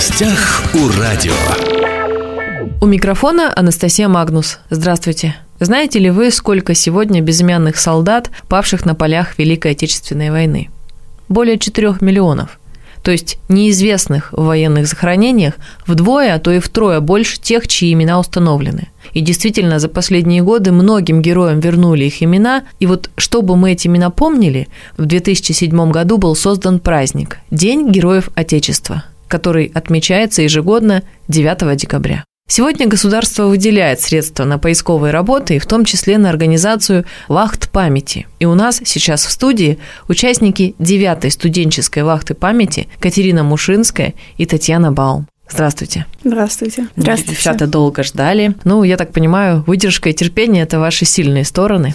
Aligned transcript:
гостях 0.00 0.62
у 0.72 0.98
радио. 0.98 1.34
У 2.80 2.86
микрофона 2.86 3.52
Анастасия 3.54 4.08
Магнус. 4.08 4.58
Здравствуйте. 4.70 5.36
Знаете 5.58 5.98
ли 5.98 6.08
вы, 6.08 6.30
сколько 6.30 6.72
сегодня 6.72 7.20
безымянных 7.20 7.76
солдат, 7.76 8.30
павших 8.48 8.86
на 8.86 8.94
полях 8.94 9.36
Великой 9.38 9.72
Отечественной 9.72 10.30
войны? 10.30 10.70
Более 11.28 11.58
4 11.58 11.96
миллионов. 12.00 12.58
То 13.02 13.10
есть 13.10 13.36
неизвестных 13.50 14.32
в 14.32 14.44
военных 14.44 14.86
захоронениях 14.86 15.56
вдвое, 15.86 16.34
а 16.34 16.38
то 16.38 16.50
и 16.50 16.60
втрое 16.60 17.00
больше 17.00 17.38
тех, 17.38 17.68
чьи 17.68 17.92
имена 17.92 18.18
установлены. 18.18 18.88
И 19.12 19.20
действительно, 19.20 19.78
за 19.78 19.90
последние 19.90 20.40
годы 20.40 20.72
многим 20.72 21.20
героям 21.20 21.60
вернули 21.60 22.04
их 22.04 22.22
имена. 22.22 22.64
И 22.78 22.86
вот 22.86 23.10
чтобы 23.18 23.54
мы 23.54 23.72
эти 23.72 23.86
имена 23.86 24.08
помнили, 24.08 24.68
в 24.96 25.04
2007 25.04 25.90
году 25.90 26.16
был 26.16 26.34
создан 26.34 26.80
праздник– 26.80 27.36
День 27.50 27.90
Героев 27.90 28.30
Отечества, 28.34 29.04
который 29.30 29.70
отмечается 29.72 30.42
ежегодно 30.42 31.02
9 31.28 31.76
декабря. 31.76 32.24
Сегодня 32.48 32.88
государство 32.88 33.46
выделяет 33.46 34.00
средства 34.00 34.44
на 34.44 34.58
поисковые 34.58 35.12
работы, 35.12 35.60
в 35.60 35.66
том 35.66 35.84
числе 35.84 36.18
на 36.18 36.28
организацию 36.30 37.04
вахт 37.28 37.70
памяти. 37.70 38.26
И 38.40 38.44
у 38.44 38.56
нас 38.56 38.80
сейчас 38.84 39.24
в 39.24 39.30
студии 39.30 39.78
участники 40.08 40.74
9 40.80 41.32
студенческой 41.32 42.02
вахты 42.02 42.34
памяти 42.34 42.88
Катерина 42.98 43.44
Мушинская 43.44 44.14
и 44.36 44.46
Татьяна 44.46 44.90
Баум. 44.90 45.28
Здравствуйте. 45.48 46.06
Здравствуйте. 46.22 46.88
Здравствуйте. 46.96 47.32
Девчата 47.32 47.66
долго 47.66 48.02
ждали. 48.02 48.54
Ну, 48.64 48.82
я 48.82 48.96
так 48.96 49.12
понимаю, 49.12 49.64
выдержка 49.66 50.10
и 50.10 50.12
терпение– 50.12 50.62
это 50.64 50.78
ваши 50.78 51.04
сильные 51.04 51.44
стороны. 51.44 51.94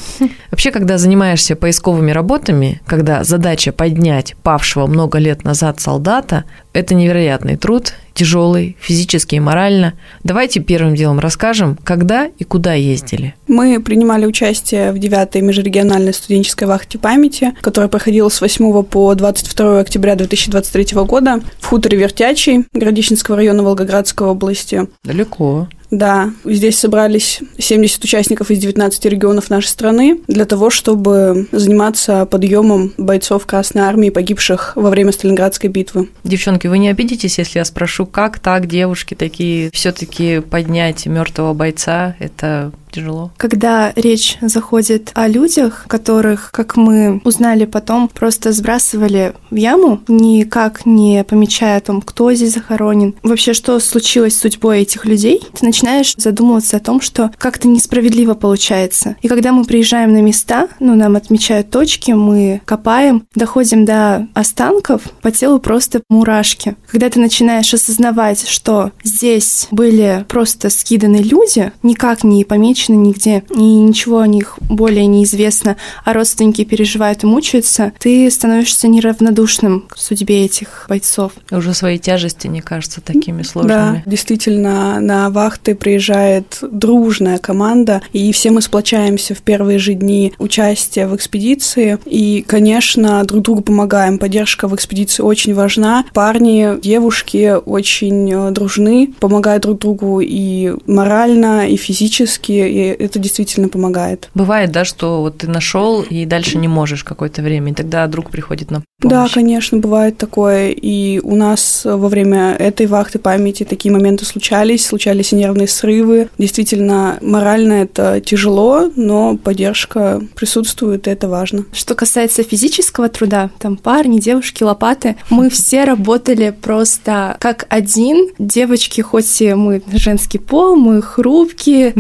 Вообще, 0.51 0.71
когда 0.71 0.97
занимаешься 0.97 1.55
поисковыми 1.55 2.11
работами, 2.11 2.81
когда 2.85 3.23
задача 3.23 3.71
поднять 3.71 4.35
павшего 4.41 4.87
много 4.87 5.19
лет 5.19 5.43
назад 5.43 5.79
солдата, 5.79 6.45
это 6.73 6.95
невероятный 6.95 7.55
труд, 7.55 7.93
тяжелый, 8.15 8.77
физически 8.79 9.35
и 9.35 9.39
морально. 9.39 9.93
Давайте 10.23 10.61
первым 10.61 10.95
делом 10.95 11.19
расскажем, 11.19 11.77
когда 11.83 12.25
и 12.25 12.43
куда 12.43 12.73
ездили. 12.73 13.35
Мы 13.47 13.79
принимали 13.81 14.25
участие 14.25 14.91
в 14.91 14.95
9-й 14.95 15.41
межрегиональной 15.41 16.13
студенческой 16.13 16.63
вахте 16.63 16.97
памяти, 16.97 17.53
которая 17.61 17.89
проходила 17.89 18.29
с 18.29 18.41
8 18.41 18.83
по 18.83 19.13
22 19.13 19.79
октября 19.81 20.15
2023 20.15 20.97
года 21.03 21.41
в 21.59 21.65
хуторе 21.65 21.97
Вертячий 21.97 22.65
Городищенского 22.73 23.37
района 23.37 23.63
Волгоградской 24.15 24.27
области. 24.27 24.87
Далеко. 25.03 25.67
Да, 25.91 26.33
здесь 26.43 26.79
собрались 26.79 27.39
70 27.57 28.03
участников 28.03 28.51
из 28.51 28.59
19 28.59 29.05
регионов 29.05 29.49
нашей 29.49 29.67
страны 29.67 30.19
для 30.27 30.45
того, 30.45 30.69
чтобы 30.69 31.47
заниматься 31.51 32.25
подъемом 32.25 32.93
бойцов 32.97 33.45
Красной 33.45 33.83
Армии, 33.83 34.09
погибших 34.09 34.73
во 34.75 34.89
время 34.89 35.11
Сталинградской 35.11 35.69
битвы. 35.69 36.09
Девчонки, 36.23 36.67
вы 36.67 36.79
не 36.79 36.89
обидитесь, 36.89 37.37
если 37.37 37.59
я 37.59 37.65
спрошу, 37.65 38.05
как 38.05 38.39
так 38.39 38.67
девушки 38.67 39.13
такие 39.13 39.69
все-таки 39.71 40.39
поднять 40.41 41.05
мертвого 41.05 41.53
бойца? 41.53 42.15
Это 42.19 42.71
тяжело. 42.95 43.31
Когда 43.37 43.91
речь 43.95 44.37
заходит 44.41 45.11
о 45.13 45.27
людях, 45.27 45.85
которых, 45.87 46.51
как 46.51 46.77
мы 46.77 47.21
узнали 47.23 47.65
потом, 47.65 48.07
просто 48.07 48.51
сбрасывали 48.51 49.33
в 49.49 49.55
яму, 49.55 50.01
никак 50.07 50.85
не 50.85 51.23
помечая 51.23 51.77
о 51.77 51.81
том, 51.81 52.01
кто 52.01 52.33
здесь 52.33 52.53
захоронен, 52.53 53.15
вообще 53.23 53.53
что 53.53 53.79
случилось 53.79 54.35
с 54.35 54.41
судьбой 54.41 54.81
этих 54.81 55.05
людей, 55.05 55.41
ты 55.53 55.65
начинаешь 55.65 56.13
задумываться 56.17 56.77
о 56.77 56.79
том, 56.79 57.01
что 57.01 57.31
как-то 57.37 57.67
несправедливо 57.67 58.33
получается. 58.33 59.15
И 59.21 59.27
когда 59.27 59.51
мы 59.51 59.65
приезжаем 59.65 60.13
на 60.13 60.21
места, 60.21 60.69
ну, 60.79 60.95
нам 60.95 61.15
отмечают 61.15 61.69
точки, 61.69 62.11
мы 62.11 62.61
копаем, 62.65 63.27
доходим 63.35 63.85
до 63.85 64.27
останков, 64.33 65.01
по 65.21 65.31
телу 65.31 65.59
просто 65.59 66.01
мурашки. 66.09 66.75
Когда 66.89 67.09
ты 67.09 67.19
начинаешь 67.19 67.73
осознавать, 67.73 68.47
что 68.47 68.91
здесь 69.03 69.67
были 69.71 70.25
просто 70.27 70.69
скиданы 70.69 71.17
люди, 71.17 71.71
никак 71.83 72.23
не 72.23 72.45
помечены 72.45 72.84
женщины 72.85 72.95
нигде, 72.95 73.43
и 73.49 73.61
ничего 73.61 74.19
о 74.19 74.27
них 74.27 74.57
более 74.61 75.05
неизвестно, 75.05 75.77
а 76.03 76.13
родственники 76.13 76.63
переживают 76.63 77.23
и 77.23 77.27
мучаются, 77.27 77.93
ты 77.99 78.29
становишься 78.29 78.87
неравнодушным 78.87 79.85
к 79.89 79.97
судьбе 79.97 80.45
этих 80.45 80.85
бойцов. 80.89 81.33
Уже 81.51 81.73
свои 81.73 81.97
тяжести 81.97 82.47
не 82.47 82.61
кажутся 82.61 83.01
такими 83.01 83.41
сложными. 83.43 83.75
Да, 83.75 84.03
действительно, 84.05 84.99
на 84.99 85.29
вахты 85.29 85.75
приезжает 85.75 86.59
дружная 86.61 87.37
команда, 87.37 88.01
и 88.13 88.31
все 88.31 88.51
мы 88.51 88.61
сплочаемся 88.61 89.33
в 89.35 89.41
первые 89.41 89.79
же 89.79 89.93
дни 89.93 90.33
участия 90.37 91.07
в 91.07 91.15
экспедиции, 91.15 91.97
и, 92.05 92.43
конечно, 92.47 93.23
друг 93.23 93.43
другу 93.43 93.61
помогаем. 93.61 94.17
Поддержка 94.17 94.67
в 94.67 94.75
экспедиции 94.75 95.23
очень 95.23 95.53
важна. 95.53 96.05
Парни, 96.13 96.79
девушки 96.81 97.55
очень 97.65 98.31
э, 98.31 98.51
дружны, 98.51 99.13
помогают 99.19 99.63
друг 99.63 99.79
другу 99.79 100.21
и 100.21 100.73
морально, 100.85 101.67
и 101.67 101.77
физически, 101.77 102.51
и 102.75 103.03
это 103.03 103.19
действительно 103.19 103.69
помогает. 103.69 104.29
Бывает, 104.33 104.71
да, 104.71 104.83
что 104.83 105.21
вот 105.21 105.37
ты 105.37 105.47
нашел 105.47 106.01
и 106.01 106.25
дальше 106.25 106.57
не 106.57 106.67
можешь 106.67 107.03
какое-то 107.03 107.41
время, 107.41 107.71
и 107.71 107.75
тогда 107.75 108.05
друг 108.07 108.29
приходит 108.29 108.69
на 108.69 108.81
помощь. 108.81 108.85
Да, 109.01 109.27
конечно, 109.33 109.77
бывает 109.77 110.17
такое. 110.17 110.71
И 110.71 111.19
у 111.19 111.35
нас 111.35 111.81
во 111.85 112.07
время 112.09 112.55
этой 112.57 112.87
вахты 112.87 113.19
памяти 113.19 113.63
такие 113.63 113.93
моменты 113.93 114.25
случались, 114.25 114.85
случались 114.85 115.31
и 115.31 115.35
нервные 115.35 115.67
срывы. 115.67 116.29
Действительно, 116.37 117.17
морально 117.21 117.73
это 117.73 118.19
тяжело, 118.19 118.89
но 118.95 119.37
поддержка 119.37 120.21
присутствует, 120.35 121.07
и 121.07 121.11
это 121.11 121.29
важно. 121.29 121.65
Что 121.71 121.95
касается 121.95 122.43
физического 122.43 123.07
труда, 123.09 123.51
там 123.59 123.77
парни, 123.77 124.19
девушки, 124.19 124.63
лопаты, 124.63 125.15
мы 125.29 125.49
все 125.49 125.85
работали 125.85 126.53
просто 126.61 127.37
как 127.39 127.67
один. 127.69 128.29
Девочки, 128.39 129.01
хоть 129.01 129.41
и 129.41 129.53
мы 129.53 129.81
женский 129.93 130.39
пол, 130.39 130.75
мы 130.75 131.01
хрупкие, 131.01 131.93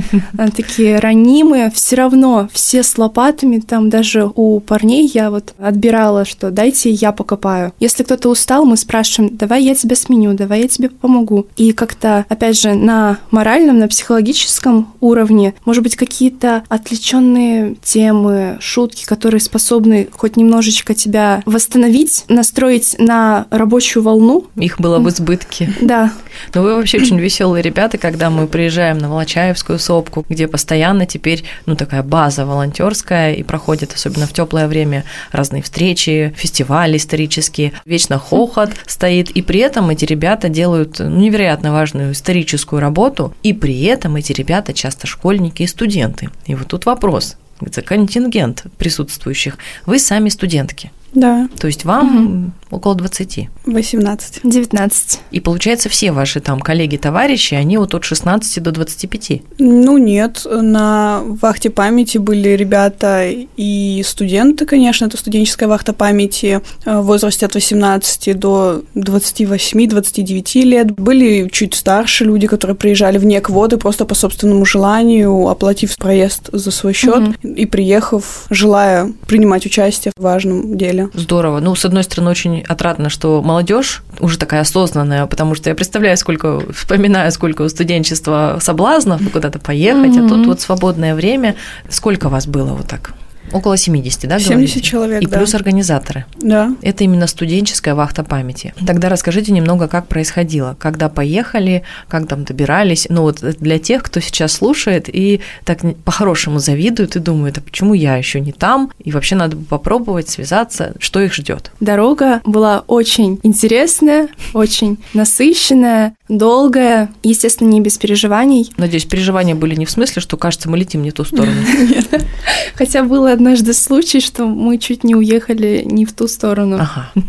такие 0.65 0.99
ранимые, 0.99 1.71
все 1.71 1.95
равно 1.95 2.49
все 2.51 2.83
с 2.83 2.97
лопатами, 2.97 3.59
там 3.59 3.89
даже 3.89 4.29
у 4.35 4.59
парней 4.59 5.09
я 5.13 5.29
вот 5.29 5.53
отбирала, 5.57 6.25
что 6.25 6.51
дайте 6.51 6.89
я 6.91 7.11
покопаю. 7.11 7.73
Если 7.79 8.03
кто-то 8.03 8.29
устал, 8.29 8.65
мы 8.65 8.77
спрашиваем, 8.77 9.35
давай 9.35 9.63
я 9.63 9.75
тебя 9.75 9.95
сменю, 9.95 10.33
давай 10.33 10.61
я 10.61 10.67
тебе 10.67 10.89
помогу. 10.89 11.47
И 11.55 11.71
как-то, 11.71 12.25
опять 12.29 12.59
же, 12.59 12.73
на 12.73 13.19
моральном, 13.31 13.79
на 13.79 13.87
психологическом 13.87 14.93
уровне, 15.01 15.53
может 15.65 15.83
быть, 15.83 15.95
какие-то 15.95 16.63
отвлеченные 16.69 17.75
темы, 17.83 18.57
шутки, 18.59 19.05
которые 19.05 19.41
способны 19.41 20.07
хоть 20.11 20.37
немножечко 20.37 20.93
тебя 20.93 21.43
восстановить, 21.45 22.25
настроить 22.27 22.95
на 22.97 23.45
рабочую 23.51 24.03
волну. 24.03 24.45
Их 24.55 24.79
было 24.79 24.99
в 24.99 25.09
избытке. 25.09 25.73
Да. 25.81 26.11
Но 26.53 26.63
вы 26.63 26.75
вообще 26.75 26.97
очень 26.97 27.19
веселые 27.19 27.61
ребята, 27.61 27.97
когда 27.97 28.29
мы 28.29 28.47
приезжаем 28.47 28.97
на 28.97 29.09
Волочаевскую 29.09 29.79
сопку, 29.79 30.25
где 30.27 30.44
постоянно 30.47 31.05
теперь, 31.05 31.43
ну, 31.65 31.75
такая 31.75 32.03
база 32.03 32.45
волонтерская, 32.45 33.33
и 33.33 33.43
проходят, 33.43 33.93
особенно 33.93 34.27
в 34.27 34.33
теплое 34.33 34.67
время, 34.67 35.03
разные 35.31 35.61
встречи, 35.61 36.33
фестивали 36.37 36.97
исторические, 36.97 37.73
вечно 37.85 38.19
хохот 38.19 38.71
стоит, 38.85 39.29
и 39.31 39.41
при 39.41 39.59
этом 39.59 39.89
эти 39.89 40.05
ребята 40.05 40.49
делают 40.49 40.99
ну, 40.99 41.09
невероятно 41.09 41.71
важную 41.71 42.13
историческую 42.13 42.79
работу, 42.79 43.33
и 43.43 43.53
при 43.53 43.83
этом 43.83 44.15
эти 44.15 44.33
ребята 44.33 44.73
часто 44.73 45.07
школьники 45.07 45.63
и 45.63 45.67
студенты. 45.67 46.29
И 46.45 46.55
вот 46.55 46.67
тут 46.67 46.85
вопрос, 46.85 47.37
это 47.61 47.81
контингент 47.81 48.65
присутствующих. 48.77 49.57
Вы 49.85 49.99
сами 49.99 50.29
студентки. 50.29 50.91
Да. 51.15 51.47
То 51.57 51.67
есть 51.67 51.85
вам 51.85 52.51
угу. 52.69 52.75
около 52.75 52.95
20. 52.95 53.49
18. 53.65 54.41
19. 54.43 55.19
И 55.31 55.39
получается, 55.39 55.89
все 55.89 56.11
ваши 56.11 56.41
там 56.41 56.59
коллеги, 56.59 56.97
товарищи, 56.97 57.55
они 57.55 57.77
вот 57.77 57.95
от 57.95 58.03
16 58.03 58.61
до 58.61 58.71
25? 58.71 59.41
Ну, 59.59 59.97
нет. 59.97 60.45
На 60.45 61.21
вахте 61.23 61.69
памяти 61.69 62.17
были 62.17 62.49
ребята 62.49 63.29
и 63.29 64.03
студенты, 64.05 64.65
конечно, 64.65 65.05
это 65.05 65.17
студенческая 65.17 65.67
вахта 65.67 65.93
памяти 65.93 66.61
э, 66.85 66.99
в 66.99 67.05
возрасте 67.05 67.45
от 67.45 67.55
18 67.55 68.37
до 68.37 68.83
28-29 68.95 70.61
лет. 70.63 70.91
Были 70.91 71.47
чуть 71.49 71.75
старше 71.75 72.25
люди, 72.25 72.47
которые 72.47 72.75
приезжали 72.75 73.17
вне 73.17 73.39
квоты 73.39 73.77
просто 73.77 74.05
по 74.05 74.15
собственному 74.15 74.65
желанию, 74.65 75.47
оплатив 75.47 75.95
проезд 75.97 76.49
за 76.51 76.71
свой 76.71 76.93
счет 76.93 77.29
угу. 77.29 77.47
и 77.47 77.65
приехав, 77.65 78.45
желая 78.49 79.13
принимать 79.27 79.65
участие 79.65 80.11
в 80.17 80.21
важном 80.21 80.77
деле. 80.77 81.04
Здорово. 81.13 81.59
Ну, 81.59 81.75
с 81.75 81.85
одной 81.85 82.03
стороны, 82.03 82.31
очень 82.31 82.61
отрадно, 82.61 83.09
что 83.09 83.41
молодежь 83.41 84.03
уже 84.19 84.37
такая 84.37 84.61
осознанная, 84.61 85.25
потому 85.25 85.55
что 85.55 85.69
я 85.69 85.75
представляю, 85.75 86.17
сколько, 86.17 86.61
вспоминаю, 86.73 87.31
сколько 87.31 87.63
у 87.63 87.69
студенчества 87.69 88.57
соблазнов 88.61 89.21
куда-то 89.31 89.59
поехать, 89.59 90.15
mm-hmm. 90.15 90.25
а 90.25 90.29
тут 90.29 90.45
вот 90.47 90.61
свободное 90.61 91.15
время. 91.15 91.55
Сколько 91.89 92.29
вас 92.29 92.47
было 92.47 92.73
вот 92.73 92.87
так? 92.87 93.13
Около 93.51 93.77
70, 93.77 94.21
да, 94.27 94.39
70 94.39 94.49
говорите? 94.49 94.81
человек, 94.81 95.21
И 95.23 95.27
да. 95.27 95.37
плюс 95.37 95.53
организаторы. 95.55 96.25
Да. 96.39 96.75
Это 96.81 97.03
именно 97.03 97.27
студенческая 97.27 97.95
вахта 97.95 98.23
памяти. 98.23 98.73
Тогда 98.85 99.09
расскажите 99.09 99.51
немного, 99.51 99.87
как 99.87 100.07
происходило, 100.07 100.75
когда 100.79 101.09
поехали, 101.09 101.83
как 102.07 102.27
там 102.27 102.43
добирались. 102.43 103.07
Ну 103.09 103.21
вот 103.21 103.39
для 103.41 103.79
тех, 103.79 104.03
кто 104.03 104.19
сейчас 104.19 104.53
слушает 104.53 105.07
и 105.07 105.41
так 105.63 105.79
по-хорошему 106.03 106.59
завидует 106.59 107.15
и 107.15 107.19
думает, 107.19 107.57
а 107.57 107.61
почему 107.61 107.93
я 107.93 108.15
еще 108.17 108.39
не 108.39 108.51
там? 108.51 108.91
И 109.03 109.11
вообще 109.11 109.35
надо 109.35 109.55
бы 109.55 109.65
попробовать 109.65 110.29
связаться, 110.29 110.93
что 110.99 111.21
их 111.21 111.33
ждет. 111.33 111.71
Дорога 111.79 112.41
была 112.45 112.83
очень 112.87 113.39
интересная, 113.43 114.29
очень 114.53 114.97
насыщенная, 115.13 116.15
долгая, 116.27 117.11
естественно, 117.23 117.69
не 117.69 117.81
без 117.81 117.97
переживаний. 117.97 118.71
Надеюсь, 118.77 119.05
переживания 119.05 119.55
были 119.55 119.75
не 119.75 119.85
в 119.85 119.91
смысле, 119.91 120.21
что 120.21 120.37
кажется, 120.37 120.69
мы 120.69 120.77
летим 120.77 121.03
не 121.03 121.11
ту 121.11 121.23
сторону. 121.23 121.53
Хотя 122.75 123.03
был 123.03 123.25
однажды 123.25 123.73
случай, 123.73 124.19
что 124.19 124.45
мы 124.45 124.77
чуть 124.77 125.03
не 125.03 125.15
уехали 125.15 125.83
не 125.85 126.05
в 126.05 126.13
ту 126.13 126.27
сторону. 126.27 126.79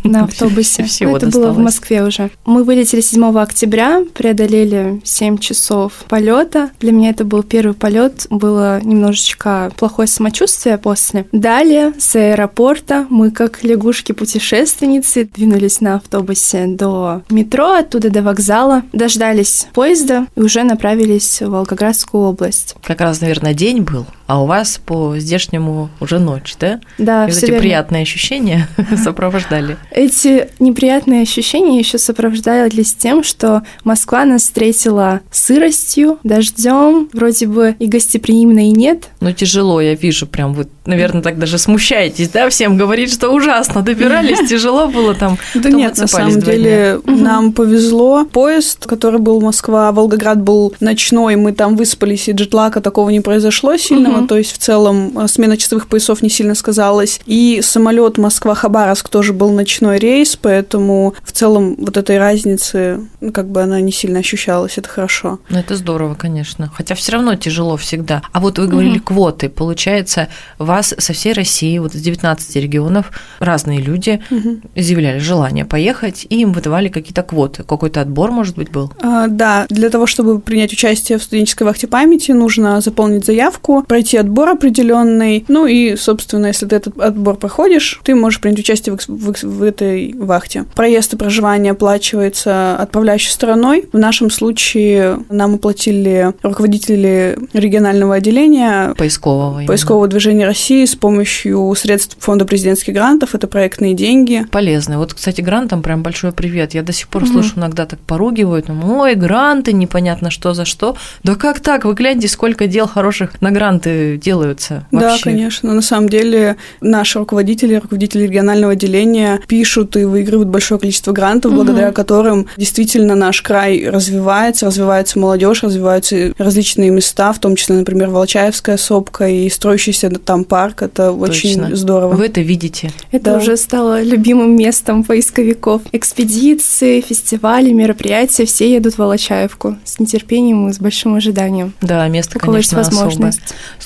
На 0.04 0.24
автобусе. 0.24 0.86
Это 1.00 1.26
было 1.28 1.52
в. 1.52 1.66
Москве 1.66 2.04
уже. 2.04 2.30
Мы 2.44 2.62
вылетели 2.62 3.00
7 3.00 3.38
октября, 3.38 4.04
преодолели 4.14 5.00
7 5.02 5.38
часов 5.38 6.04
полета. 6.08 6.70
Для 6.78 6.92
меня 6.92 7.10
это 7.10 7.24
был 7.24 7.42
первый 7.42 7.74
полет, 7.74 8.26
было 8.30 8.80
немножечко 8.82 9.72
плохое 9.76 10.06
самочувствие 10.06 10.78
после. 10.78 11.26
Далее 11.32 11.92
с 11.98 12.14
аэропорта 12.14 13.06
мы, 13.10 13.32
как 13.32 13.64
лягушки-путешественницы, 13.64 15.28
двинулись 15.34 15.80
на 15.80 15.96
автобусе 15.96 16.66
до 16.66 17.22
метро, 17.30 17.72
оттуда 17.72 18.10
до 18.10 18.22
вокзала, 18.22 18.84
дождались 18.92 19.68
поезда 19.72 20.26
и 20.36 20.40
уже 20.40 20.62
направились 20.62 21.40
в 21.40 21.50
Волгоградскую 21.50 22.24
область. 22.24 22.74
Как 22.84 23.00
раз, 23.00 23.20
наверное, 23.20 23.54
день 23.54 23.82
был, 23.82 24.06
а 24.26 24.42
у 24.42 24.46
вас 24.46 24.80
по 24.84 25.16
здешнему 25.18 25.90
уже 26.00 26.18
ночь, 26.18 26.54
да? 26.58 26.80
Да, 26.98 27.26
И 27.26 27.30
вот 27.30 27.36
эти 27.36 27.46
верно. 27.46 27.60
приятные 27.60 28.02
ощущения 28.02 28.68
сопровождали. 28.96 29.76
Эти 29.90 30.48
неприятные 30.58 31.22
ощущения 31.22 31.78
еще 31.78 31.98
сопровождались 31.98 32.94
тем, 32.94 33.22
что 33.22 33.62
Москва 33.84 34.24
нас 34.24 34.42
встретила 34.42 35.20
сыростью, 35.30 36.18
дождем, 36.24 37.08
вроде 37.12 37.46
бы 37.46 37.76
и 37.78 37.86
гостеприимно, 37.86 38.68
и 38.68 38.72
нет. 38.72 39.08
Ну, 39.20 39.32
тяжело, 39.32 39.80
я 39.80 39.94
вижу, 39.94 40.26
прям 40.26 40.54
вы, 40.54 40.66
наверное, 40.86 41.22
так 41.22 41.38
даже 41.38 41.58
смущаетесь, 41.58 42.28
да, 42.30 42.48
всем 42.48 42.76
говорить, 42.76 43.12
что 43.12 43.30
ужасно, 43.30 43.82
добирались, 43.82 44.48
тяжело 44.48 44.88
было 44.88 45.14
там. 45.14 45.38
Да 45.54 45.70
нет, 45.70 45.96
на 45.98 46.06
самом 46.06 46.40
деле 46.40 47.00
нам 47.04 47.52
повезло. 47.52 48.24
Поезд, 48.24 48.86
который 48.86 49.20
был 49.20 49.40
Москва, 49.40 49.92
Волгоград 49.92 50.40
был 50.42 50.74
ночной, 50.80 51.36
мы 51.36 51.52
там 51.52 51.76
выспались, 51.76 52.28
и 52.28 52.32
джетлака 52.32 52.80
такого 52.80 53.10
не 53.10 53.20
произошло 53.20 53.76
сильного, 53.76 54.15
Мгм. 54.18 54.28
то 54.28 54.36
есть 54.38 54.52
в 54.52 54.58
целом 54.58 55.18
э, 55.18 55.28
смена 55.28 55.56
часовых 55.56 55.88
поясов 55.88 56.22
не 56.22 56.28
сильно 56.30 56.54
сказалась. 56.54 57.20
И 57.26 57.60
самолет 57.62 58.18
Москва-Хабаровск 58.18 59.08
тоже 59.08 59.32
был 59.32 59.50
ночной 59.52 59.98
рейс, 59.98 60.36
поэтому 60.36 61.14
в 61.22 61.32
целом 61.32 61.74
вот 61.78 61.96
этой 61.96 62.18
разницы, 62.18 63.00
ну, 63.20 63.32
как 63.32 63.48
бы 63.48 63.62
она 63.62 63.80
не 63.80 63.92
сильно 63.92 64.20
ощущалась, 64.20 64.78
это 64.78 64.88
хорошо. 64.88 65.38
Ну, 65.48 65.58
это 65.58 65.76
здорово, 65.76 66.14
конечно. 66.14 66.70
Хотя 66.74 66.94
все 66.94 67.12
равно 67.12 67.34
тяжело 67.34 67.76
всегда. 67.76 68.22
А 68.32 68.40
вот 68.40 68.58
вы 68.58 68.66
говорили 68.66 68.96
Мгм. 68.96 69.00
квоты. 69.04 69.48
Получается, 69.48 70.28
вас 70.58 70.94
со 70.96 71.12
всей 71.12 71.32
России, 71.32 71.78
вот 71.78 71.94
из 71.94 72.02
19 72.02 72.56
регионов, 72.60 73.10
разные 73.40 73.80
люди 73.80 74.20
изъявляли 74.74 75.18
желание 75.18 75.64
поехать, 75.64 76.26
и 76.28 76.40
им 76.42 76.52
выдавали 76.52 76.88
какие-то 76.88 77.22
квоты. 77.22 77.62
Какой-то 77.64 78.00
отбор, 78.00 78.30
может 78.30 78.56
быть, 78.56 78.70
был? 78.70 78.92
А, 79.02 79.26
Да, 79.26 79.66
для 79.68 79.90
того, 79.90 80.06
чтобы 80.06 80.38
принять 80.40 80.72
участие 80.72 81.18
в 81.18 81.22
студенческой 81.22 81.64
вахте 81.64 81.86
памяти, 81.86 82.32
нужно 82.32 82.80
заполнить 82.80 83.24
заявку, 83.26 83.82
пройти 83.82 84.05
отбор 84.14 84.48
определенный. 84.50 85.44
Ну 85.48 85.66
и, 85.66 85.96
собственно, 85.96 86.46
если 86.46 86.66
ты 86.66 86.76
этот 86.76 86.98
отбор 87.00 87.36
проходишь, 87.36 88.00
ты 88.04 88.14
можешь 88.14 88.40
принять 88.40 88.58
участие 88.60 88.96
в, 88.96 89.00
в 89.08 89.36
в 89.42 89.62
этой 89.62 90.14
вахте. 90.14 90.64
Проезд 90.74 91.14
и 91.14 91.16
проживание 91.16 91.72
оплачивается 91.72 92.76
отправляющей 92.76 93.30
стороной. 93.30 93.84
В 93.92 93.98
нашем 93.98 94.30
случае 94.30 95.18
нам 95.30 95.54
оплатили 95.54 96.32
руководители 96.42 97.38
регионального 97.52 98.14
отделения 98.16 98.94
Поискового. 98.96 99.58
именно. 99.58 99.66
поискового 99.66 100.06
движения 100.08 100.46
России 100.46 100.84
с 100.84 100.94
помощью 100.94 101.74
средств 101.76 102.16
фонда 102.20 102.44
президентских 102.44 102.94
грантов. 102.94 103.34
Это 103.34 103.46
проектные 103.46 103.94
деньги. 103.94 104.46
Полезные. 104.50 104.98
Вот, 104.98 105.14
кстати, 105.14 105.40
грантам 105.40 105.82
прям 105.82 106.02
большой 106.02 106.32
привет. 106.32 106.74
Я 106.74 106.82
до 106.82 106.92
сих 106.92 107.08
пор 107.08 107.22
Мгм. 107.24 107.32
слышу, 107.32 107.52
иногда 107.56 107.86
так 107.86 107.98
поругивают. 108.00 108.68
ну, 108.68 108.98
Ой, 109.00 109.14
гранты, 109.14 109.72
непонятно 109.72 110.30
что 110.30 110.54
за 110.54 110.64
что. 110.64 110.96
Да 111.22 111.34
как 111.34 111.60
так? 111.60 111.84
Вы 111.84 111.94
гляньте, 111.94 112.28
сколько 112.28 112.66
дел 112.66 112.86
хороших 112.86 113.40
на 113.40 113.50
гранты 113.50 113.95
делаются. 114.22 114.86
Да, 114.92 115.10
Вообще. 115.10 115.24
конечно. 115.24 115.72
На 115.74 115.82
самом 115.82 116.08
деле 116.08 116.56
наши 116.80 117.18
руководители, 117.18 117.74
руководители 117.76 118.22
регионального 118.24 118.72
отделения 118.72 119.40
пишут 119.46 119.96
и 119.96 120.04
выигрывают 120.04 120.48
большое 120.48 120.80
количество 120.80 121.12
грантов, 121.12 121.52
Мгм. 121.52 121.56
благодаря 121.64 121.92
которым 121.92 122.46
действительно 122.56 123.14
наш 123.14 123.42
край 123.42 123.88
развивается, 123.88 124.66
развивается 124.66 125.18
молодежь, 125.18 125.62
развиваются 125.62 126.32
различные 126.38 126.90
места, 126.90 127.32
в 127.32 127.38
том 127.38 127.56
числе, 127.56 127.76
например, 127.76 128.10
Волчаевская 128.10 128.76
сопка 128.76 129.28
и 129.28 129.48
строящийся 129.48 130.10
там 130.10 130.44
парк. 130.44 130.82
Это 130.82 131.12
очень 131.12 131.60
Точно. 131.60 131.76
здорово. 131.76 132.14
Вы 132.14 132.26
это 132.26 132.40
видите. 132.40 132.92
Это 133.12 133.32
Да. 133.32 133.36
уже 133.38 133.56
стало 133.56 134.02
любимым 134.02 134.56
местом 134.56 135.04
поисковиков. 135.04 135.82
Экспедиции, 135.92 137.00
фестивали, 137.00 137.70
мероприятия, 137.72 138.46
все 138.46 138.72
едут 138.72 138.94
в 138.94 138.98
Волочаевку 138.98 139.76
с 139.84 139.98
нетерпением 139.98 140.68
и 140.68 140.72
с 140.72 140.78
большим 140.78 141.14
ожиданием. 141.14 141.72
Да, 141.80 142.06
место, 142.08 142.38
У 142.38 142.40
конечно, 142.40 142.80
особое. 142.80 143.32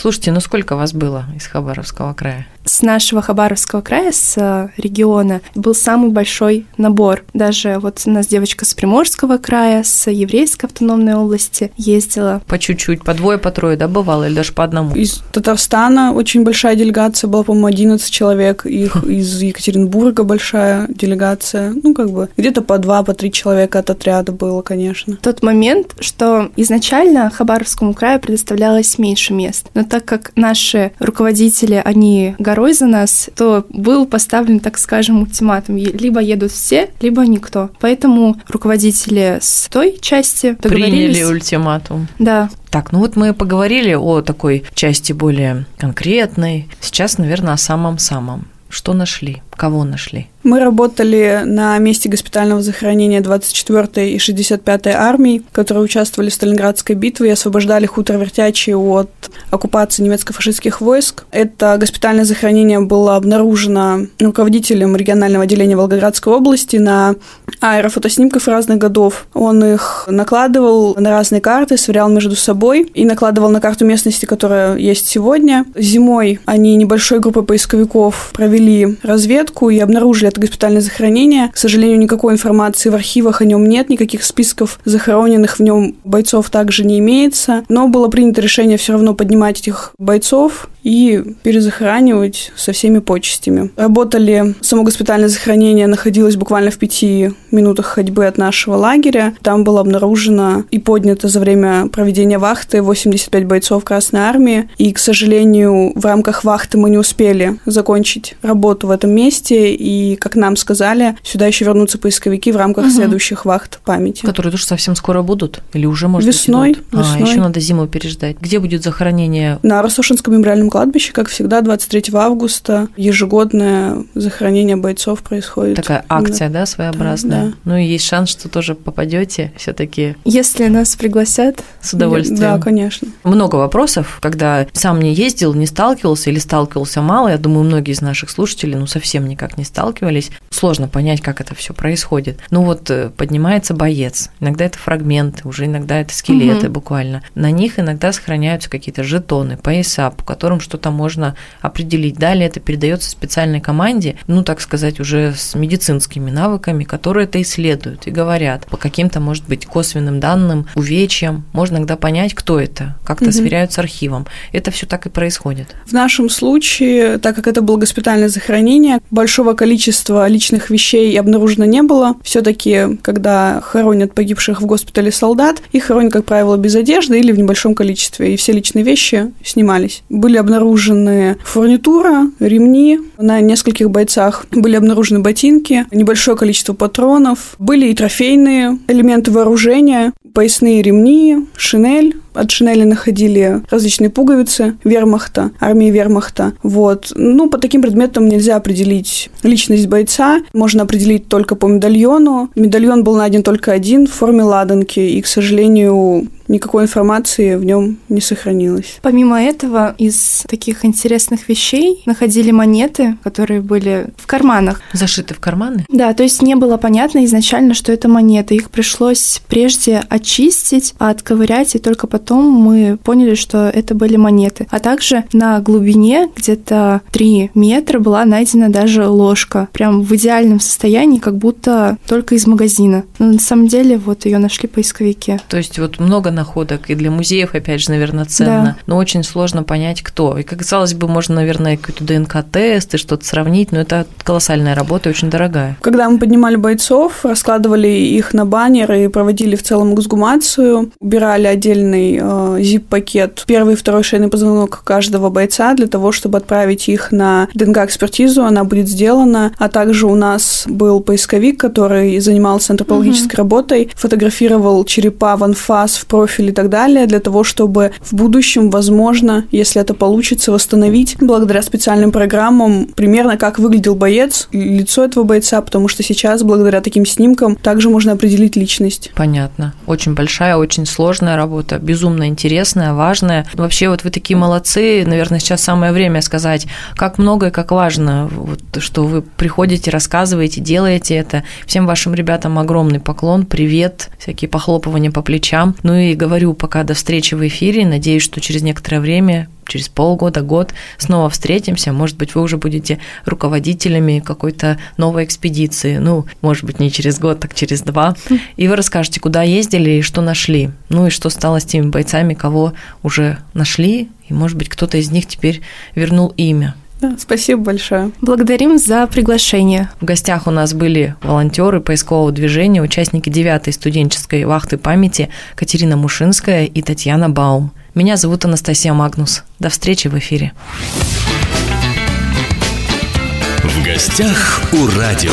Слушайте, 0.00 0.32
ну 0.32 0.40
сколько 0.40 0.76
вас 0.76 0.94
было 0.94 1.26
из 1.36 1.46
Хабаровского 1.46 2.14
края? 2.14 2.46
С 2.70 2.82
нашего 2.82 3.20
Хабаровского 3.20 3.80
края, 3.80 4.12
с 4.12 4.34
э, 4.36 4.68
региона, 4.76 5.40
был 5.56 5.74
самый 5.74 6.10
большой 6.10 6.66
набор. 6.76 7.24
Даже 7.34 7.80
вот 7.80 8.00
у 8.06 8.10
нас 8.10 8.28
девочка 8.28 8.64
с 8.64 8.74
Приморского 8.74 9.38
края, 9.38 9.82
с 9.82 10.08
Еврейской 10.08 10.66
автономной 10.66 11.14
области 11.14 11.72
ездила. 11.76 12.40
По 12.46 12.60
чуть-чуть, 12.60 13.02
по 13.02 13.12
двое, 13.12 13.38
по 13.38 13.50
трое, 13.50 13.76
да, 13.76 13.88
бывало, 13.88 14.28
или 14.28 14.36
даже 14.36 14.52
по 14.52 14.62
одному? 14.62 14.94
Из 14.94 15.20
Татарстана 15.32 16.12
очень 16.12 16.44
большая 16.44 16.76
делегация 16.76 17.26
была, 17.26 17.42
по-моему, 17.42 17.66
11 17.66 18.08
человек. 18.08 18.64
Их 18.64 19.02
из 19.02 19.42
Екатеринбурга 19.42 20.22
большая 20.22 20.86
делегация. 20.88 21.74
Ну, 21.82 21.92
как 21.92 22.12
бы, 22.12 22.28
где-то 22.36 22.62
по 22.62 22.78
два, 22.78 23.02
по 23.02 23.14
три 23.14 23.32
человека 23.32 23.80
от 23.80 23.90
отряда 23.90 24.30
было, 24.30 24.62
конечно. 24.62 25.18
Тот 25.20 25.42
момент, 25.42 25.96
что 25.98 26.52
изначально 26.54 27.30
Хабаровскому 27.30 27.94
краю 27.94 28.20
предоставлялось 28.20 28.96
меньше 28.96 29.32
мест. 29.32 29.66
Но 29.74 29.82
так 29.82 30.04
как 30.04 30.30
наши 30.36 30.92
руководители, 31.00 31.82
они 31.84 32.36
горой 32.60 32.74
за 32.74 32.86
нас, 32.86 33.30
то 33.34 33.64
был 33.70 34.06
поставлен, 34.06 34.60
так 34.60 34.76
скажем, 34.76 35.22
ультиматум. 35.22 35.76
Либо 35.76 36.20
едут 36.20 36.52
все, 36.52 36.90
либо 37.00 37.22
никто. 37.22 37.70
Поэтому 37.80 38.36
руководители 38.48 39.38
с 39.40 39.68
той 39.70 39.98
части 40.00 40.56
договорились. 40.60 41.16
Приняли 41.16 41.22
ультиматум. 41.24 42.08
Да, 42.18 42.50
Так, 42.70 42.92
ну 42.92 42.98
вот 42.98 43.16
мы 43.16 43.32
поговорили 43.32 43.94
о 43.94 44.20
такой 44.20 44.64
части 44.74 45.12
более 45.12 45.64
конкретной. 45.78 46.68
Сейчас, 46.80 47.18
наверное, 47.18 47.54
о 47.54 47.56
самом-самом. 47.56 48.46
Что 48.68 48.92
нашли? 48.92 49.42
Кого 49.60 49.84
нашли? 49.84 50.26
Мы 50.42 50.58
работали 50.58 51.42
на 51.44 51.76
месте 51.76 52.08
госпитального 52.08 52.62
захоронения 52.62 53.20
24-й 53.20 54.12
и 54.12 54.16
65-й 54.16 54.92
армии, 54.92 55.42
которые 55.52 55.84
участвовали 55.84 56.30
в 56.30 56.34
Сталинградской 56.34 56.96
битве 56.96 57.28
и 57.28 57.32
освобождали 57.32 57.84
хутор 57.84 58.16
Вертячий 58.16 58.74
от 58.74 59.10
оккупации 59.50 60.02
немецко-фашистских 60.02 60.80
войск. 60.80 61.24
Это 61.30 61.76
госпитальное 61.78 62.24
захоронение 62.24 62.80
было 62.80 63.16
обнаружено 63.16 64.06
руководителем 64.18 64.96
регионального 64.96 65.44
отделения 65.44 65.76
Волгоградской 65.76 66.32
области 66.32 66.76
на 66.76 67.16
аэрофотоснимках 67.60 68.48
разных 68.48 68.78
годов. 68.78 69.26
Он 69.34 69.62
их 69.62 70.06
накладывал 70.08 70.94
на 70.98 71.10
разные 71.10 71.42
карты, 71.42 71.76
сверял 71.76 72.08
между 72.08 72.34
собой 72.34 72.90
и 72.94 73.04
накладывал 73.04 73.50
на 73.50 73.60
карту 73.60 73.84
местности, 73.84 74.24
которая 74.24 74.78
есть 74.78 75.06
сегодня. 75.06 75.66
Зимой 75.76 76.40
они 76.46 76.76
небольшой 76.76 77.20
группой 77.20 77.42
поисковиков 77.42 78.30
провели 78.32 78.96
разведку 79.02 79.49
и 79.70 79.78
обнаружили 79.78 80.28
это 80.28 80.40
госпитальное 80.40 80.80
захоронение. 80.80 81.48
К 81.52 81.56
сожалению, 81.56 81.98
никакой 81.98 82.34
информации 82.34 82.88
в 82.88 82.94
архивах 82.94 83.40
о 83.40 83.44
нем 83.44 83.68
нет, 83.68 83.88
никаких 83.88 84.24
списков 84.24 84.78
захороненных 84.84 85.58
в 85.58 85.62
нем 85.62 85.96
бойцов 86.04 86.50
также 86.50 86.84
не 86.84 86.98
имеется. 86.98 87.64
Но 87.68 87.88
было 87.88 88.08
принято 88.08 88.40
решение 88.40 88.76
все 88.76 88.92
равно 88.92 89.14
поднимать 89.14 89.60
этих 89.60 89.92
бойцов 89.98 90.68
и 90.82 91.22
перезахоранивать 91.42 92.52
со 92.56 92.72
всеми 92.72 93.00
почестями. 93.00 93.70
Работали, 93.76 94.54
само 94.60 94.82
госпитальное 94.82 95.28
захоронение 95.28 95.86
находилось 95.86 96.36
буквально 96.36 96.70
в 96.70 96.78
пяти 96.78 97.30
минутах 97.50 97.86
ходьбы 97.86 98.26
от 98.26 98.38
нашего 98.38 98.76
лагеря. 98.76 99.34
Там 99.42 99.64
было 99.64 99.80
обнаружено 99.80 100.64
и 100.70 100.78
поднято 100.78 101.28
за 101.28 101.40
время 101.40 101.88
проведения 101.88 102.38
вахты 102.38 102.82
85 102.82 103.44
бойцов 103.44 103.84
Красной 103.84 104.20
Армии. 104.20 104.70
И, 104.78 104.92
к 104.92 104.98
сожалению, 104.98 105.92
в 105.94 106.04
рамках 106.04 106.44
вахты 106.44 106.78
мы 106.78 106.90
не 106.90 106.98
успели 106.98 107.58
закончить 107.66 108.36
работу 108.42 108.86
в 108.86 108.90
этом 108.90 109.10
месте, 109.10 109.39
месте, 109.40 109.74
и, 109.74 110.16
как 110.16 110.36
нам 110.36 110.56
сказали, 110.56 111.16
сюда 111.22 111.46
еще 111.46 111.64
вернутся 111.64 111.98
поисковики 111.98 112.52
в 112.52 112.56
рамках 112.56 112.86
угу. 112.86 112.92
следующих 112.92 113.44
вахт 113.44 113.80
памяти. 113.84 114.24
Которые 114.26 114.52
тоже 114.52 114.64
совсем 114.64 114.94
скоро 114.94 115.22
будут? 115.22 115.62
Или 115.72 115.86
уже, 115.86 116.08
может 116.08 116.28
весной, 116.28 116.70
быть, 116.70 116.78
идут? 116.78 117.00
Весной. 117.00 117.22
А, 117.22 117.26
еще 117.26 117.40
надо 117.40 117.60
зиму 117.60 117.86
переждать. 117.86 118.36
Где 118.40 118.58
будет 118.58 118.82
захоронение? 118.82 119.58
На 119.62 119.82
Росошинском 119.82 120.34
мемориальном 120.34 120.70
кладбище, 120.70 121.12
как 121.12 121.28
всегда, 121.28 121.60
23 121.60 122.04
августа 122.14 122.88
ежегодное 122.96 124.04
захоронение 124.14 124.76
бойцов 124.76 125.22
происходит. 125.22 125.76
Такая 125.76 126.04
акция, 126.08 126.48
да, 126.48 126.66
своеобразная? 126.66 127.46
Да. 127.46 127.52
Ну 127.64 127.76
и 127.76 127.84
есть 127.84 128.06
шанс, 128.06 128.30
что 128.30 128.48
тоже 128.48 128.74
попадете 128.74 129.52
все-таки. 129.56 130.16
Если 130.24 130.66
нас 130.66 130.96
пригласят. 130.96 131.62
С 131.80 131.94
удовольствием. 131.94 132.40
Да, 132.40 132.58
конечно. 132.58 133.08
Много 133.24 133.56
вопросов, 133.56 134.18
когда 134.20 134.66
сам 134.72 135.00
не 135.00 135.14
ездил, 135.14 135.54
не 135.54 135.66
сталкивался 135.66 136.30
или 136.30 136.38
сталкивался 136.38 137.00
мало. 137.00 137.28
Я 137.28 137.38
думаю, 137.38 137.64
многие 137.64 137.92
из 137.92 138.00
наших 138.00 138.30
слушателей 138.30 138.76
ну 138.76 138.86
совсем 138.86 139.19
никак 139.28 139.58
не 139.58 139.64
сталкивались. 139.64 140.30
Сложно 140.50 140.88
понять, 140.88 141.20
как 141.20 141.40
это 141.40 141.54
все 141.54 141.74
происходит. 141.74 142.40
Ну 142.50 142.64
вот 142.64 142.90
э, 142.90 143.10
поднимается 143.16 143.74
боец. 143.74 144.30
Иногда 144.40 144.64
это 144.64 144.78
фрагменты, 144.78 145.46
уже 145.46 145.66
иногда 145.66 146.00
это 146.00 146.14
скелеты 146.14 146.66
угу. 146.66 146.74
буквально. 146.74 147.22
На 147.34 147.50
них 147.50 147.78
иногда 147.78 148.12
сохраняются 148.12 148.70
какие-то 148.70 149.04
жетоны, 149.04 149.56
пояса, 149.56 150.10
по 150.10 150.24
которым 150.24 150.60
что-то 150.60 150.90
можно 150.90 151.36
определить. 151.60 152.16
Далее 152.16 152.46
это 152.46 152.60
передается 152.60 153.10
специальной 153.10 153.60
команде, 153.60 154.16
ну 154.26 154.42
так 154.42 154.60
сказать, 154.60 155.00
уже 155.00 155.34
с 155.34 155.54
медицинскими 155.54 156.30
навыками, 156.30 156.84
которые 156.84 157.24
это 157.24 157.40
исследуют 157.42 158.06
и 158.06 158.10
говорят 158.10 158.66
по 158.66 158.76
каким-то, 158.76 159.20
может 159.20 159.46
быть, 159.46 159.66
косвенным 159.66 160.20
данным, 160.20 160.66
увечьям. 160.74 161.44
Можно 161.52 161.78
иногда 161.78 161.96
понять, 161.96 162.34
кто 162.34 162.60
это, 162.60 162.96
как-то 163.04 163.26
угу. 163.26 163.32
сверяют 163.32 163.72
с 163.72 163.78
архивом. 163.78 164.26
Это 164.52 164.70
все 164.70 164.86
так 164.86 165.06
и 165.06 165.08
происходит. 165.08 165.74
В 165.86 165.92
нашем 165.92 166.28
случае, 166.28 167.18
так 167.18 167.36
как 167.36 167.46
это 167.46 167.62
было 167.62 167.76
госпитальное 167.76 168.28
захоронение, 168.28 169.00
большого 169.10 169.54
количества 169.54 170.26
личных 170.28 170.70
вещей 170.70 171.18
обнаружено 171.18 171.64
не 171.64 171.82
было. 171.82 172.16
Все-таки, 172.22 172.98
когда 173.02 173.60
хоронят 173.62 174.14
погибших 174.14 174.60
в 174.60 174.66
госпитале 174.66 175.10
солдат, 175.10 175.62
их 175.72 175.84
хоронят, 175.84 176.12
как 176.12 176.24
правило, 176.24 176.56
без 176.56 176.74
одежды 176.74 177.18
или 177.18 177.32
в 177.32 177.38
небольшом 177.38 177.74
количестве, 177.74 178.34
и 178.34 178.36
все 178.36 178.52
личные 178.52 178.84
вещи 178.84 179.32
снимались. 179.44 180.02
Были 180.08 180.36
обнаружены 180.36 181.36
фурнитура, 181.44 182.30
ремни, 182.38 182.98
на 183.18 183.40
нескольких 183.40 183.90
бойцах 183.90 184.46
были 184.50 184.76
обнаружены 184.76 185.20
ботинки, 185.20 185.86
небольшое 185.90 186.36
количество 186.36 186.72
патронов, 186.72 187.54
были 187.58 187.86
и 187.88 187.94
трофейные 187.94 188.78
элементы 188.88 189.30
вооружения, 189.30 190.12
поясные 190.32 190.82
ремни, 190.82 191.46
шинель, 191.56 192.16
от 192.40 192.50
шинели 192.50 192.84
находили 192.84 193.62
различные 193.70 194.10
пуговицы 194.10 194.76
вермахта, 194.84 195.50
армии 195.60 195.90
вермахта. 195.90 196.54
Вот. 196.62 197.12
Ну, 197.14 197.50
по 197.50 197.58
таким 197.58 197.82
предметам 197.82 198.28
нельзя 198.28 198.56
определить 198.56 199.30
личность 199.42 199.86
бойца. 199.86 200.40
Можно 200.52 200.84
определить 200.84 201.28
только 201.28 201.54
по 201.54 201.66
медальону. 201.66 202.50
Медальон 202.54 203.04
был 203.04 203.16
найден 203.16 203.42
только 203.42 203.72
один 203.72 204.06
в 204.06 204.12
форме 204.12 204.42
ладанки, 204.42 205.00
и, 205.00 205.20
к 205.20 205.26
сожалению, 205.26 206.28
никакой 206.50 206.84
информации 206.84 207.54
в 207.54 207.64
нем 207.64 207.98
не 208.08 208.20
сохранилось. 208.20 208.98
Помимо 209.02 209.40
этого, 209.40 209.94
из 209.98 210.44
таких 210.48 210.84
интересных 210.84 211.48
вещей 211.48 212.02
находили 212.06 212.50
монеты, 212.50 213.16
которые 213.22 213.60
были 213.60 214.08
в 214.16 214.26
карманах. 214.26 214.80
Зашиты 214.92 215.34
в 215.34 215.40
карманы? 215.40 215.86
Да, 215.88 216.12
то 216.12 216.22
есть 216.22 216.42
не 216.42 216.56
было 216.56 216.76
понятно 216.76 217.24
изначально, 217.24 217.74
что 217.74 217.92
это 217.92 218.08
монеты. 218.08 218.56
Их 218.56 218.70
пришлось 218.70 219.40
прежде 219.48 220.02
очистить, 220.08 220.94
отковырять, 220.98 221.74
и 221.76 221.78
только 221.78 222.06
потом 222.06 222.50
мы 222.50 222.98
поняли, 223.02 223.34
что 223.34 223.68
это 223.68 223.94
были 223.94 224.16
монеты. 224.16 224.66
А 224.70 224.80
также 224.80 225.24
на 225.32 225.60
глубине 225.60 226.28
где-то 226.34 227.02
3 227.12 227.52
метра 227.54 228.00
была 228.00 228.24
найдена 228.24 228.70
даже 228.70 229.06
ложка. 229.06 229.68
Прям 229.72 230.02
в 230.02 230.14
идеальном 230.16 230.60
состоянии, 230.60 231.18
как 231.18 231.36
будто 231.36 231.96
только 232.06 232.34
из 232.34 232.46
магазина. 232.46 233.04
Но 233.18 233.26
на 233.26 233.38
самом 233.38 233.68
деле 233.68 233.98
вот 233.98 234.24
ее 234.24 234.38
нашли 234.38 234.68
поисковики. 234.68 235.38
То 235.48 235.56
есть 235.56 235.78
вот 235.78 236.00
много 236.00 236.30
находок 236.40 236.90
и 236.90 236.94
для 236.94 237.10
музеев, 237.10 237.54
опять 237.54 237.80
же, 237.80 237.90
наверное, 237.90 238.24
ценно. 238.24 238.76
Да. 238.76 238.76
Но 238.86 238.96
очень 238.96 239.22
сложно 239.22 239.62
понять, 239.62 240.02
кто. 240.02 240.38
И, 240.38 240.42
как 240.42 240.60
казалось 240.60 240.94
бы, 240.94 241.06
можно, 241.08 241.36
наверное, 241.36 241.76
какой-то 241.76 242.04
ДНК-тест 242.04 242.94
и 242.94 242.98
что-то 242.98 243.24
сравнить, 243.24 243.72
но 243.72 243.80
это 243.80 244.06
колоссальная 244.22 244.74
работа 244.74 245.08
и 245.08 245.12
очень 245.12 245.30
дорогая. 245.30 245.76
Когда 245.80 246.08
мы 246.08 246.18
поднимали 246.18 246.56
бойцов, 246.56 247.24
раскладывали 247.24 247.88
их 247.88 248.32
на 248.32 248.46
баннеры 248.46 249.04
и 249.04 249.08
проводили 249.08 249.56
в 249.56 249.62
целом 249.62 249.94
эксгумацию, 249.94 250.92
убирали 251.00 251.46
отдельный 251.46 252.16
э, 252.16 252.20
zip-пакет, 252.60 253.44
первый 253.46 253.74
и 253.74 253.76
второй 253.76 254.02
шейный 254.02 254.28
позвонок 254.28 254.82
каждого 254.84 255.28
бойца 255.30 255.74
для 255.74 255.86
того, 255.86 256.12
чтобы 256.12 256.38
отправить 256.38 256.88
их 256.88 257.12
на 257.12 257.48
ДНК-экспертизу, 257.54 258.42
она 258.44 258.64
будет 258.64 258.88
сделана. 258.88 259.52
А 259.58 259.68
также 259.68 260.06
у 260.06 260.14
нас 260.14 260.64
был 260.66 261.00
поисковик, 261.00 261.60
который 261.60 262.18
занимался 262.20 262.72
антропологической 262.72 263.34
угу. 263.34 263.38
работой, 263.38 263.90
фотографировал 263.94 264.84
черепа 264.84 265.36
в 265.36 265.44
анфас, 265.44 265.96
в 265.96 266.06
профиль 266.06 266.29
и 266.38 266.52
так 266.52 266.68
далее, 266.68 267.06
для 267.06 267.20
того, 267.20 267.44
чтобы 267.44 267.92
в 268.00 268.14
будущем, 268.14 268.70
возможно, 268.70 269.46
если 269.50 269.80
это 269.80 269.94
получится, 269.94 270.52
восстановить 270.52 271.16
благодаря 271.20 271.62
специальным 271.62 272.12
программам 272.12 272.86
примерно 272.94 273.36
как 273.36 273.58
выглядел 273.58 273.94
боец, 273.94 274.48
лицо 274.52 275.04
этого 275.04 275.24
бойца, 275.24 275.60
потому 275.60 275.88
что 275.88 276.02
сейчас, 276.02 276.42
благодаря 276.42 276.80
таким 276.80 277.06
снимкам, 277.06 277.56
также 277.56 277.90
можно 277.90 278.12
определить 278.12 278.56
личность. 278.56 279.10
Понятно. 279.14 279.74
Очень 279.86 280.14
большая, 280.14 280.56
очень 280.56 280.86
сложная 280.86 281.36
работа, 281.36 281.78
безумно 281.78 282.28
интересная, 282.28 282.94
важная. 282.94 283.46
Вообще 283.54 283.88
вот 283.88 284.04
вы 284.04 284.10
такие 284.10 284.36
молодцы, 284.36 285.04
наверное, 285.06 285.38
сейчас 285.38 285.62
самое 285.62 285.92
время 285.92 286.22
сказать, 286.22 286.66
как 286.96 287.18
много 287.18 287.48
и 287.48 287.50
как 287.50 287.70
важно, 287.70 288.28
вот, 288.32 288.60
что 288.78 289.04
вы 289.04 289.22
приходите, 289.22 289.90
рассказываете, 289.90 290.60
делаете 290.60 291.14
это. 291.16 291.44
Всем 291.66 291.86
вашим 291.86 292.14
ребятам 292.14 292.58
огромный 292.58 293.00
поклон, 293.00 293.46
привет, 293.46 294.10
всякие 294.18 294.48
похлопывания 294.48 295.10
по 295.10 295.22
плечам. 295.22 295.74
Ну 295.82 295.94
и 295.94 296.09
говорю 296.14 296.54
пока 296.54 296.82
до 296.84 296.94
встречи 296.94 297.34
в 297.34 297.46
эфире, 297.46 297.86
надеюсь, 297.86 298.22
что 298.22 298.40
через 298.40 298.62
некоторое 298.62 299.00
время 299.00 299.48
через 299.70 299.88
полгода, 299.88 300.42
год 300.42 300.74
снова 300.98 301.30
встретимся. 301.30 301.92
Может 301.92 302.16
быть, 302.16 302.34
вы 302.34 302.42
уже 302.42 302.56
будете 302.56 302.98
руководителями 303.24 304.22
какой-то 304.24 304.78
новой 304.96 305.24
экспедиции. 305.24 305.98
Ну, 305.98 306.26
может 306.42 306.64
быть, 306.64 306.80
не 306.80 306.90
через 306.90 307.18
год, 307.18 307.40
так 307.40 307.54
через 307.54 307.82
два. 307.82 308.16
И 308.56 308.68
вы 308.68 308.76
расскажете, 308.76 309.20
куда 309.20 309.42
ездили 309.42 309.90
и 309.90 310.02
что 310.02 310.20
нашли. 310.20 310.70
Ну 310.88 311.06
и 311.06 311.10
что 311.10 311.30
стало 311.30 311.60
с 311.60 311.64
теми 311.64 311.88
бойцами, 311.88 312.34
кого 312.34 312.74
уже 313.02 313.38
нашли. 313.54 314.08
И, 314.28 314.34
может 314.34 314.58
быть, 314.58 314.68
кто-то 314.68 314.98
из 314.98 315.10
них 315.10 315.26
теперь 315.26 315.62
вернул 315.94 316.34
имя. 316.36 316.74
Да, 317.00 317.14
спасибо 317.18 317.62
большое. 317.62 318.10
Благодарим 318.20 318.78
за 318.78 319.06
приглашение. 319.06 319.90
В 320.00 320.04
гостях 320.04 320.46
у 320.46 320.50
нас 320.50 320.74
были 320.74 321.14
волонтеры 321.22 321.80
поискового 321.80 322.30
движения, 322.30 322.82
участники 322.82 323.30
9 323.30 323.74
студенческой 323.74 324.44
вахты 324.44 324.76
памяти 324.76 325.30
Катерина 325.54 325.96
Мушинская 325.96 326.66
и 326.66 326.82
Татьяна 326.82 327.30
Баум. 327.30 327.72
Меня 327.94 328.16
зовут 328.16 328.44
Анастасия 328.44 328.92
Магнус. 328.92 329.44
До 329.58 329.70
встречи 329.70 330.08
в 330.08 330.18
эфире. 330.18 330.52
В 333.62 333.84
гостях 333.84 334.60
у 334.72 334.86
радио. 334.98 335.32